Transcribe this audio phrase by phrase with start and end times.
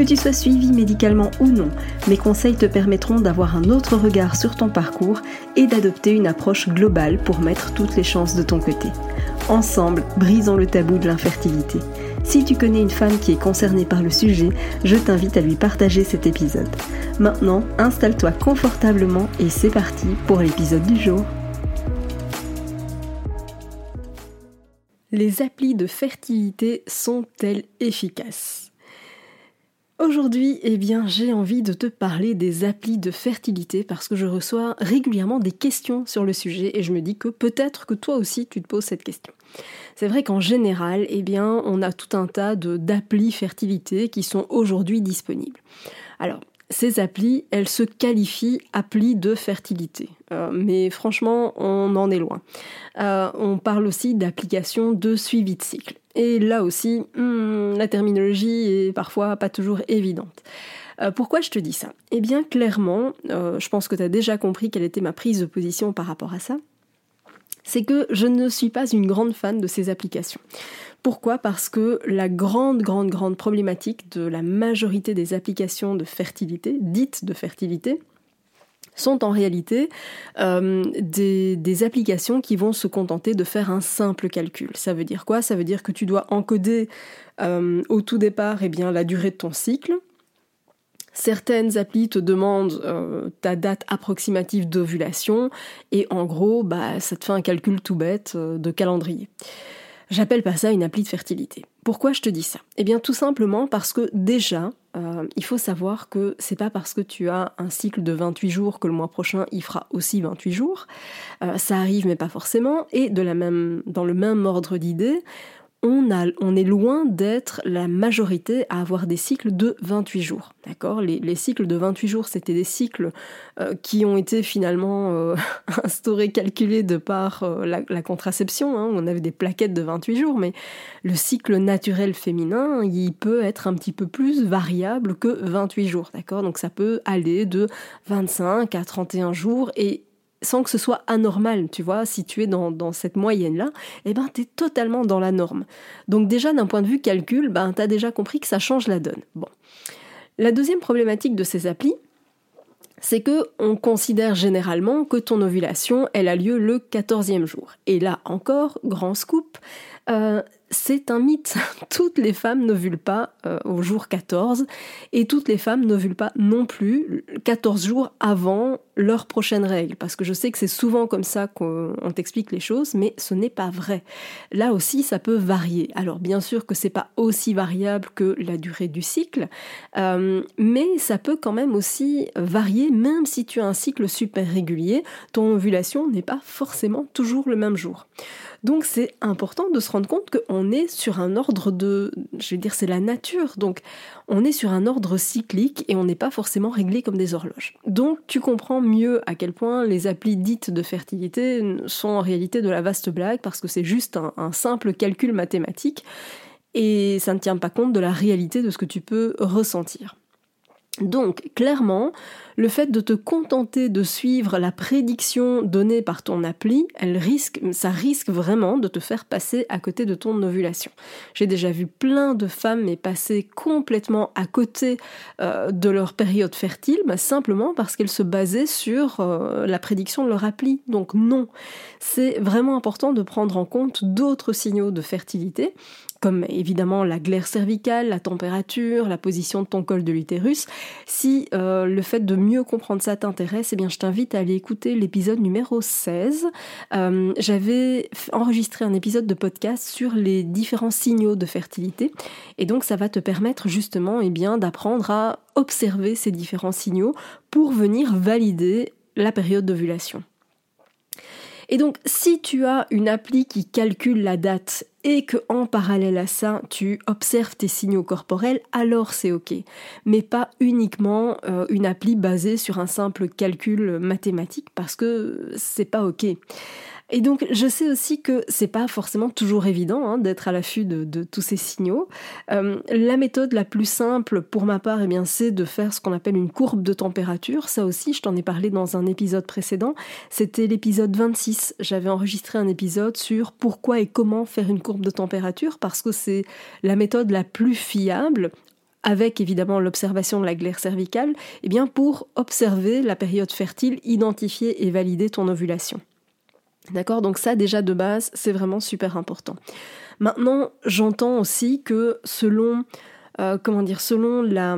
[0.00, 1.68] Que tu sois suivi médicalement ou non,
[2.08, 5.20] mes conseils te permettront d'avoir un autre regard sur ton parcours
[5.56, 8.88] et d'adopter une approche globale pour mettre toutes les chances de ton côté.
[9.50, 11.80] Ensemble, brisons le tabou de l'infertilité.
[12.24, 14.48] Si tu connais une femme qui est concernée par le sujet,
[14.84, 16.74] je t'invite à lui partager cet épisode.
[17.18, 21.26] Maintenant, installe-toi confortablement et c'est parti pour l'épisode du jour.
[25.12, 28.69] Les applis de fertilité sont-elles efficaces?
[30.00, 34.24] Aujourd'hui, eh bien, j'ai envie de te parler des applis de fertilité parce que je
[34.24, 38.16] reçois régulièrement des questions sur le sujet et je me dis que peut-être que toi
[38.16, 39.34] aussi tu te poses cette question.
[39.96, 44.46] C'est vrai qu'en général, eh bien, on a tout un tas d'applis fertilité qui sont
[44.48, 45.60] aujourd'hui disponibles.
[46.18, 46.40] Alors,
[46.70, 50.08] ces applis, elles se qualifient applis de fertilité.
[50.32, 52.40] Euh, mais franchement, on en est loin.
[53.00, 55.98] Euh, on parle aussi d'applications de suivi de cycle.
[56.14, 60.42] Et là aussi, hmm, la terminologie est parfois pas toujours évidente.
[61.00, 61.92] Euh, pourquoi je te dis ça?
[62.12, 65.46] Eh bien, clairement, je pense que tu as déjà compris quelle était ma prise de
[65.46, 66.56] position par rapport à ça.
[67.64, 70.40] C'est que je ne suis pas une grande fan de ces applications.
[71.02, 71.38] Pourquoi?
[71.38, 77.24] Parce que la grande, grande, grande problématique de la majorité des applications de fertilité, dites
[77.24, 78.00] de fertilité,
[78.96, 79.88] sont en réalité
[80.38, 84.70] euh, des, applications qui vont se contenter de faire un simple calcul.
[84.74, 85.40] Ça veut dire quoi?
[85.40, 86.88] Ça veut dire que tu dois encoder
[87.40, 89.94] euh, au tout départ eh bien, la durée de ton cycle.
[91.12, 95.50] Certaines applis te demandent euh, ta date approximative d'ovulation
[95.90, 99.28] et en gros, bah, ça te fait un calcul tout bête de calendrier.
[100.10, 101.64] J'appelle pas ça une appli de fertilité.
[101.84, 102.58] Pourquoi je te dis ça?
[102.76, 106.94] Eh bien tout simplement parce que déjà, euh, il faut savoir que c'est pas parce
[106.94, 110.20] que tu as un cycle de 28 jours que le mois prochain il fera aussi
[110.20, 110.88] 28 jours.
[111.44, 112.86] Euh, ça arrive mais pas forcément.
[112.92, 113.24] Et dans
[114.04, 115.22] le même ordre d'idée,
[115.82, 120.52] on, est loin d'être la majorité à avoir des cycles de 28 jours.
[120.66, 121.00] D'accord?
[121.00, 123.10] Les, cycles de 28 jours, c'était des cycles
[123.58, 125.36] euh, qui ont été finalement euh,
[125.84, 128.76] instaurés, calculés de par euh, la, contraception.
[128.78, 128.90] Hein.
[128.92, 130.52] On avait des plaquettes de 28 jours, mais
[131.02, 136.10] le cycle naturel féminin, il peut être un petit peu plus variable que 28 jours.
[136.12, 136.42] D'accord?
[136.42, 137.66] Donc ça peut aller de
[138.06, 140.02] 25 à 31 jours et
[140.42, 143.70] sans que ce soit anormal, tu vois, si tu es dans, cette moyenne-là,
[144.04, 145.64] eh ben, tu es totalement dans la norme.
[146.08, 148.86] Donc déjà, d'un point de vue calcul, ben, tu as déjà compris que ça change
[148.86, 149.20] la donne.
[149.34, 149.48] Bon.
[150.38, 151.94] La deuxième problématique de ces applis,
[153.00, 157.72] c'est que on considère généralement que ton ovulation, elle a lieu le 14e jour.
[157.86, 159.58] Et là encore, grand scoop,
[160.08, 161.56] euh, c'est un mythe.
[161.90, 164.66] Toutes les femmes n'ovulent pas euh, au jour 14
[165.12, 169.96] et toutes les femmes n'ovulent pas non plus 14 jours avant leur prochaine règle.
[169.96, 173.34] Parce que je sais que c'est souvent comme ça qu'on t'explique les choses, mais ce
[173.34, 174.04] n'est pas vrai.
[174.52, 175.90] Là aussi, ça peut varier.
[175.94, 179.48] Alors bien sûr que c'est pas aussi variable que la durée du cycle,
[179.96, 184.46] euh, mais ça peut quand même aussi varier, même si tu as un cycle super
[184.46, 185.02] régulier,
[185.32, 188.06] ton ovulation n'est pas forcément toujours le même jour.
[188.62, 192.58] Donc c'est important de se rendre compte qu'on est sur un ordre de, je vais
[192.58, 193.54] dire, c'est la nature.
[193.56, 193.80] Donc
[194.28, 197.74] on est sur un ordre cyclique et on n'est pas forcément réglé comme des horloges.
[197.86, 202.62] Donc tu comprends mieux à quel point les applis dites de fertilité sont en réalité
[202.62, 206.04] de la vaste blague parce que c'est juste un simple calcul mathématique
[206.74, 210.16] et ça ne tient pas compte de la réalité de ce que tu peux ressentir.
[211.00, 212.12] Donc, clairement,
[212.56, 217.60] le fait de te contenter de suivre la prédiction donnée par ton appli, elle risque,
[217.70, 220.90] ça risque vraiment de te faire passer à côté de ton ovulation.
[221.32, 224.96] J'ai déjà vu plein de femmes passer complètement à côté
[225.40, 230.24] euh, de leur période fertile, bah, simplement parce qu'elles se basaient sur euh, la prédiction
[230.24, 230.82] de leur appli.
[230.88, 231.46] Donc non,
[232.00, 235.72] c'est vraiment important de prendre en compte d'autres signaux de fertilité
[236.20, 240.66] comme évidemment la glaire cervicale, la température, la position de ton col de l'utérus.
[241.06, 244.54] Si euh, le fait de mieux comprendre ça t'intéresse, eh bien je t'invite à aller
[244.54, 246.46] écouter l'épisode numéro 16.
[246.94, 252.12] Euh, j'avais enregistré un épisode de podcast sur les différents signaux de fertilité
[252.58, 257.14] et donc ça va te permettre justement eh bien d'apprendre à observer ces différents signaux
[257.50, 260.22] pour venir valider la période d'ovulation.
[261.72, 266.18] Et donc, si tu as une appli qui calcule la date et que en parallèle
[266.18, 269.54] à ça, tu observes tes signaux corporels, alors c'est ok.
[270.04, 275.84] Mais pas uniquement euh, une appli basée sur un simple calcul mathématique parce que c'est
[275.84, 276.26] pas ok.
[277.12, 280.84] Et donc, je sais aussi que c'est pas forcément toujours évident hein, d'être à l'affût
[280.84, 282.08] de, tous ces signaux.
[282.50, 286.00] Euh, la méthode la plus simple pour ma part, eh bien, c'est de faire ce
[286.00, 287.68] qu'on appelle une courbe de température.
[287.68, 289.94] Ça aussi, je t'en ai parlé dans un épisode précédent.
[290.30, 291.74] C'était l'épisode 26.
[291.80, 296.12] J'avais enregistré un épisode sur pourquoi et comment faire une courbe de température parce que
[296.12, 296.44] c'est
[296.82, 298.52] la méthode la plus fiable
[299.02, 304.86] avec évidemment l'observation de la glaire cervicale, eh bien pour observer la période fertile, identifier
[304.86, 306.00] et valider ton ovulation.
[306.92, 307.22] D'accord?
[307.22, 309.56] Donc ça déjà de base, c'est vraiment super important.
[310.18, 312.84] Maintenant, j'entends aussi que selon
[313.40, 314.76] euh, comment dire, selon la,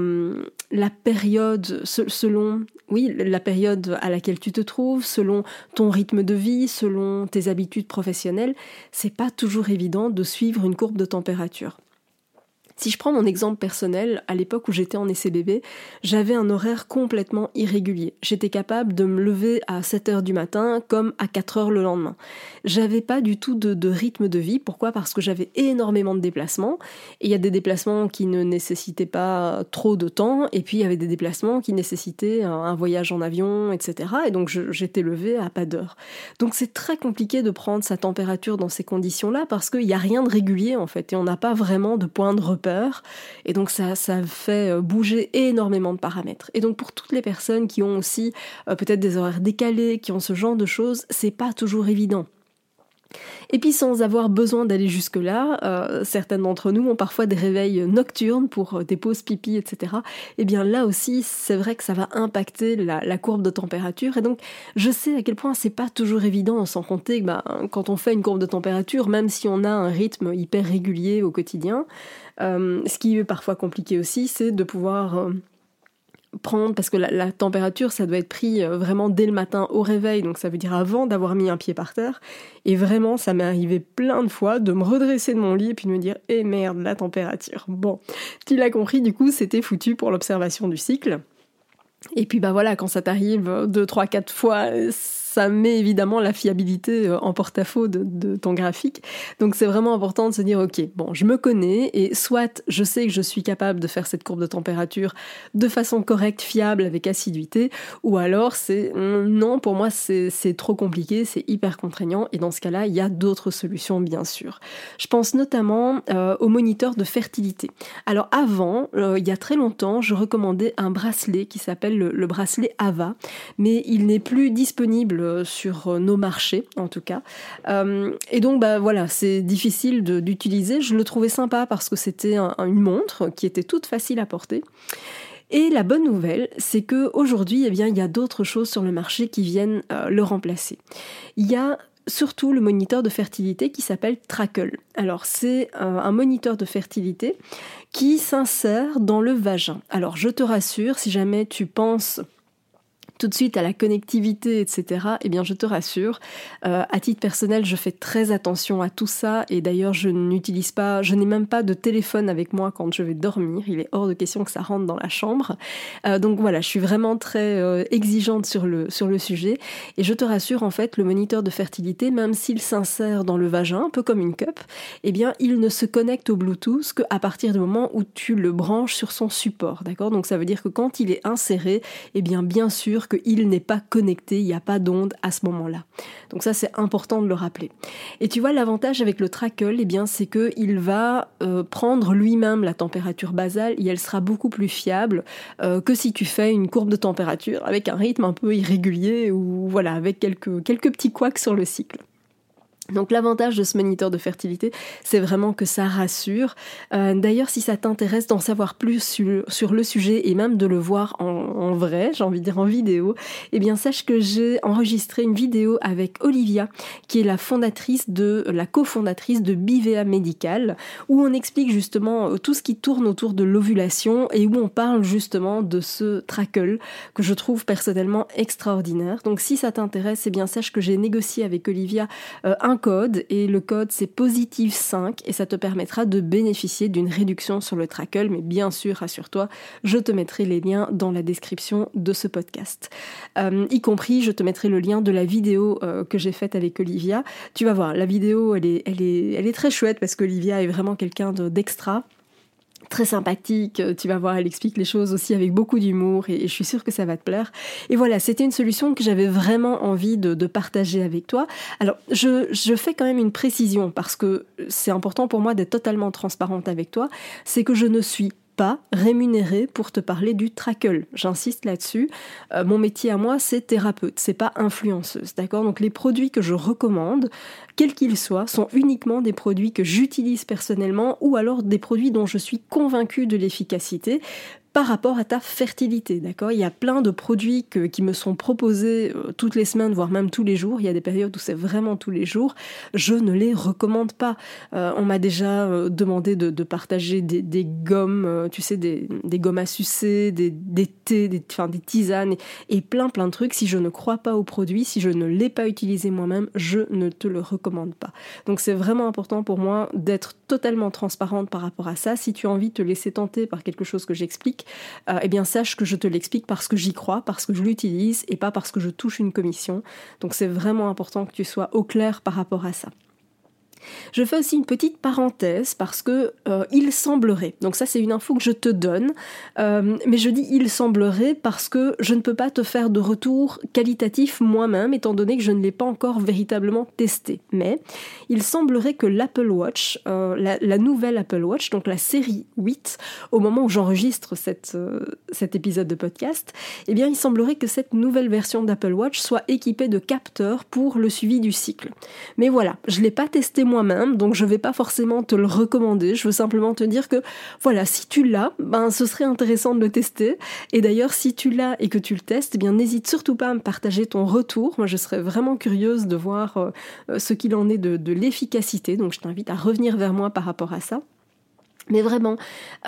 [0.71, 5.43] la période, selon, oui, la période à laquelle tu te trouves, selon
[5.75, 8.55] ton rythme de vie, selon tes habitudes professionnelles,
[8.93, 11.79] c'est pas toujours évident de suivre une courbe de température.
[12.77, 15.63] Si je prends mon exemple personnel, à l'époque où j'étais en bébé,
[16.03, 18.15] j'avais un horaire complètement irrégulier.
[18.23, 21.83] J'étais capable de me lever à 7 heures du matin comme à 4 heures le
[21.83, 22.17] lendemain.
[22.65, 24.59] J'avais pas du tout de, rythme de vie.
[24.59, 24.93] Pourquoi?
[24.93, 26.79] Parce que j'avais énormément de déplacements.
[27.21, 30.49] Et il y a des déplacements qui ne nécessitaient pas trop de temps.
[30.53, 34.09] Et puis il y avait des déplacements qui nécessitaient un, voyage en avion, etc.
[34.27, 35.97] Et donc j'étais levée à pas d'heure.
[36.39, 39.99] Donc c'est très compliqué de prendre sa température dans ces conditions-là parce qu'il n'y a
[39.99, 41.13] rien de régulier en fait.
[41.13, 42.62] Et on n'a pas vraiment de point de repère
[43.45, 46.51] et donc ça, ça fait euh, bouger énormément de paramètres.
[46.55, 48.33] Et donc pour toutes les personnes qui ont aussi
[48.69, 52.27] euh, peut-être des horaires décalés, qui ont ce genre de choses, c'est pas toujours évident.
[53.53, 57.87] Et puis sans avoir besoin d'aller jusque-là, euh, certaines d'entre nous ont parfois des réveils
[57.87, 59.97] nocturnes pour des pauses pipi, etc.
[60.39, 64.17] Et eh bien là aussi, c'est vrai que ça va impacter la, courbe de température.
[64.17, 64.41] Et donc
[64.75, 67.97] je sais à quel point c'est pas toujours évident, sans compter que bah, quand on
[67.97, 71.87] fait une courbe de température, même si on a un rythme hyper régulier au quotidien,
[72.41, 75.33] euh, ce qui est parfois compliqué aussi, c'est de pouvoir euh,
[76.41, 79.83] prendre, parce que la, température, ça doit être pris euh, vraiment dès le matin au
[79.83, 82.21] réveil, donc ça veut dire avant d'avoir mis un pied par terre.
[82.65, 85.75] Et vraiment, ça m'est arrivé plein de fois de me redresser de mon lit et
[85.75, 87.65] puis de me dire, eh merde, la température.
[87.69, 88.01] Bon,
[88.47, 91.21] tu l'as compris, du coup, c'était foutu pour l'observation du cycle.
[92.17, 94.71] Et puis bah voilà, quand ça t'arrive deux, trois, quatre fois,
[95.33, 99.03] ça met évidemment la fiabilité euh, en porte-à-faux de, ton graphique.
[99.41, 102.85] Donc c'est vraiment important de se dire, ok, bon, je me connais et soit je
[102.85, 105.15] sais que je suis capable de faire cette courbe de température
[105.55, 107.71] de façon correcte, fiable, avec assiduité,
[108.03, 112.51] ou alors c'est mm, non, pour moi c'est trop compliqué, c'est hyper contraignant et dans
[112.51, 114.61] ce cas-là, il y a d'autres solutions bien sûr.
[114.99, 117.71] Je pense notamment euh, au moniteur de fertilité.
[118.05, 122.27] Alors avant, euh, il y a très longtemps, je recommandais un bracelet qui s'appelle le
[122.27, 123.15] bracelet AVA,
[123.57, 127.23] mais il n'est plus disponible euh, sur euh, nos marchés en tout cas.
[127.69, 130.81] Euh, et donc bah voilà, c'est difficile d'utiliser.
[130.81, 134.63] Je le trouvais sympa parce que c'était une montre qui était toute facile à porter.
[135.51, 138.83] Et la bonne nouvelle, c'est que aujourd'hui, eh bien, il y a d'autres choses sur
[138.83, 140.79] le marché qui viennent le remplacer.
[141.37, 144.79] Il y a surtout le moniteur de fertilité qui s'appelle Trackle.
[144.95, 147.37] Alors c'est un moniteur de fertilité
[147.93, 149.83] qui s'insère dans le vagin.
[149.91, 152.21] Alors je te rassure, si jamais tu penses
[153.23, 156.19] tout de suite à la connectivité, etc., eh bien je te rassure,
[156.67, 160.73] euh, à titre personnel, je fais très attention à tout ça et d'ailleurs je n'utilise
[160.73, 163.63] pas, je n'ai même pas de téléphone avec moi quand je vais dormir.
[163.69, 165.57] Il est hors de question que ça rentre dans la chambre.
[166.05, 169.57] Euh, donc voilà, je suis vraiment très euh, exigeante sur le, sur le sujet
[169.99, 173.47] et je te rassure, en fait, le moniteur de fertilité, même s'il s'insère dans le
[173.47, 174.59] vagin, un peu comme une cup,
[175.05, 178.51] eh bien il ne se connecte au Bluetooth qu'à partir du moment où tu le
[178.51, 180.11] branches sur son support, d'accord?
[180.11, 181.83] Donc ça veut dire que quand il est inséré,
[182.17, 185.47] eh bien bien sûr qu'il n'est pas connecté, il n'y a pas d'onde à ce
[185.47, 185.85] moment-là.
[186.31, 187.71] Donc ça c'est important de le rappeler.
[188.21, 192.65] Et tu vois l'avantage avec le Trackle, eh bien c'est qu'il va euh, prendre lui-même
[192.65, 195.25] la température basale et elle sera beaucoup plus fiable
[195.63, 199.31] euh, que si tu fais une courbe de température avec un rythme un peu irrégulier
[199.31, 201.99] ou voilà avec quelques quelques petits couacs sur le cycle.
[202.93, 204.73] Donc l'avantage de ce moniteur de fertilité,
[205.05, 206.55] c'est vraiment que ça rassure.
[206.93, 210.79] Euh, d'ailleurs, si ça t'intéresse d'en savoir plus sur, le sujet et même de le
[210.79, 213.15] voir en, vrai, j'ai envie de dire en vidéo,
[213.53, 216.69] eh bien sache que j'ai enregistré une vidéo avec Olivia,
[217.09, 220.77] qui est la fondatrice de la cofondatrice de Bivea Medical,
[221.09, 224.69] où on explique justement euh, tout ce qui tourne autour de l'ovulation et où on
[224.69, 226.79] parle justement de ce trackle
[227.15, 229.21] que je trouve personnellement extraordinaire.
[229.25, 232.09] Donc si ça t'intéresse, eh bien sache que j'ai négocié avec Olivia
[232.45, 236.91] euh, un code et le code c'est positive 5 et ça te permettra de bénéficier
[236.91, 238.29] d'une réduction sur le trackle.
[238.29, 239.49] Mais bien sûr, rassure-toi,
[239.85, 242.91] je te mettrai les liens dans la description de ce podcast.
[243.39, 246.55] Euh, y compris, je te mettrai le lien de la vidéo euh, que j'ai faite
[246.55, 247.25] avec Olivia.
[247.55, 250.63] Tu vas voir, la vidéo elle est, elle est, elle est très chouette parce qu'Olivia
[250.63, 252.05] est vraiment quelqu'un d'extra
[252.89, 256.43] très sympathique, euh, tu vas voir, elle explique les choses aussi avec beaucoup d'humour et,
[256.43, 257.53] je suis sûre que ça va te plaire.
[257.89, 261.47] Et voilà, c'était une solution que j'avais vraiment envie de, partager avec toi.
[261.81, 265.71] Alors, je, je, fais quand même une précision parce que c'est important pour moi d'être
[265.71, 267.09] totalement transparente avec toi,
[267.45, 268.33] c'est que je ne suis
[268.63, 271.07] pas rémunéré pour te parler du trackle.
[271.15, 272.09] J'insiste là-dessus.
[272.55, 275.65] Euh, mon métier à moi, c'est thérapeute, c'est pas influenceuse, d'accord?
[275.65, 277.29] Donc les produits que je recommande,
[277.75, 282.27] quels qu'ils soient, sont uniquement des produits que j'utilise personnellement ou alors des produits dont
[282.27, 284.21] je suis convaincue de l'efficacité
[284.73, 286.51] par rapport à ta fertilité, d'accord?
[286.51, 290.11] Il y a plein de produits qui me sont proposés euh, toutes les semaines, voire
[290.11, 290.81] même tous les jours.
[290.81, 292.55] Il y a des périodes où c'est vraiment tous les jours.
[292.95, 294.37] Je ne les recommande pas.
[294.73, 299.67] Euh, on m'a déjà euh, demandé de, partager des, gommes, tu sais, des, gommes à
[299.67, 300.53] sucer, des,
[300.87, 301.43] thés, des,
[301.85, 302.37] tisanes
[302.69, 303.53] et, plein plein de trucs.
[303.53, 306.81] Si je ne crois pas au produit, si je ne l'ai pas utilisé moi-même, je
[306.91, 308.13] ne te le recommande pas.
[308.47, 312.17] Donc c'est vraiment important pour moi d'être totalement transparente par rapport à ça.
[312.17, 314.62] Si tu as envie de te laisser tenter par quelque chose que j'explique,
[315.09, 317.63] euh, eh bien sache que je te l'explique parce que j'y crois, parce que je
[317.63, 319.83] l'utilise et pas parce que je touche une commission.
[320.21, 322.89] Donc c'est vraiment important que tu sois au clair par rapport à ça.
[324.13, 328.13] Je fais aussi une petite parenthèse parce que euh, il semblerait, donc ça c'est une
[328.13, 329.13] info que je te donne,
[329.59, 333.01] euh, mais je dis il semblerait parce que je ne peux pas te faire de
[333.01, 337.41] retour qualitatif moi-même étant donné que je ne l'ai pas encore véritablement testé.
[337.53, 337.81] Mais
[338.29, 342.99] il semblerait que l'Apple Watch, euh, la, nouvelle Apple Watch, donc la série 8,
[343.31, 346.53] au moment où j'enregistre cet épisode de podcast,
[346.87, 350.99] eh bien il semblerait que cette nouvelle version d'Apple Watch soit équipée de capteurs pour
[350.99, 351.91] le suivi du cycle.
[352.37, 355.47] Mais voilà, je ne l'ai pas testé moi-même, donc je vais pas forcément te le
[355.47, 356.15] recommander.
[356.15, 357.23] Je veux simplement te dire que
[357.61, 360.39] voilà, si tu l'as, ben ce serait intéressant de le tester.
[360.73, 363.51] Et d'ailleurs, si tu l'as et que tu le testes, eh bien n'hésite surtout pas
[363.51, 364.75] à me partager ton retour.
[364.79, 368.97] Moi, je serais vraiment curieuse de voir euh, ce qu'il en est de l'efficacité.
[368.97, 371.03] Donc, je t'invite à revenir vers moi par rapport à ça.
[371.93, 372.37] Mais vraiment,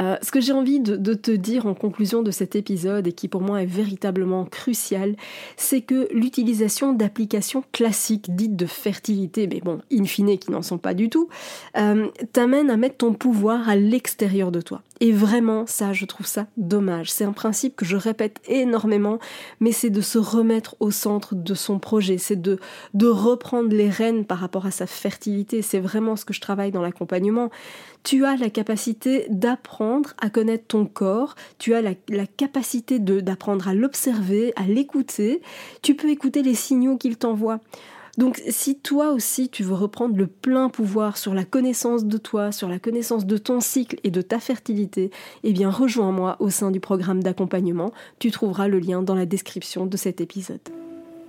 [0.01, 3.29] euh, ce que j'ai envie de, te dire en conclusion de cet épisode et qui
[3.29, 5.15] pour moi est véritablement crucial,
[5.57, 10.79] c'est que l'utilisation d'applications classiques dites de fertilité, mais bon, in fine qui n'en sont
[10.79, 11.29] pas du tout,
[11.77, 14.83] euh, t'amène à mettre ton pouvoir à l'extérieur de toi.
[15.05, 17.13] Et vraiment, ça, je trouve ça dommage.
[17.13, 19.19] C'est un principe que je répète énormément,
[19.61, 22.59] mais c'est de se remettre au centre de son projet, c'est de,
[22.95, 25.61] de reprendre les rênes par rapport à sa fertilité.
[25.61, 27.51] C'est vraiment ce que je travaille dans l'accompagnement.
[28.03, 33.69] Tu as la capacité d'apprendre à connaître ton corps, tu as la, la capacité d'apprendre
[33.69, 35.43] à l'observer, à l'écouter.
[35.83, 37.61] Tu peux écouter les signaux qu'il t'envoie.
[38.19, 42.53] Donc si toi aussi tu veux reprendre le plein pouvoir sur la connaissance de toi,
[42.53, 45.11] sur la connaissance de ton cycle et de ta fertilité,
[45.43, 47.93] eh bien rejoins-moi au sein du programme d'accompagnement.
[48.19, 50.61] Tu trouveras le lien dans la description de cet épisode.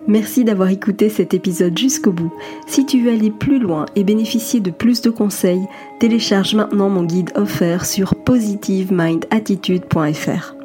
[0.08, 2.32] Merci d'avoir écouté cet épisode jusqu'au bout.
[2.68, 5.66] Si tu veux aller plus loin et bénéficier de plus de conseils,
[6.00, 10.65] télécharge maintenant mon guide offert sur positivemindattitude.fr.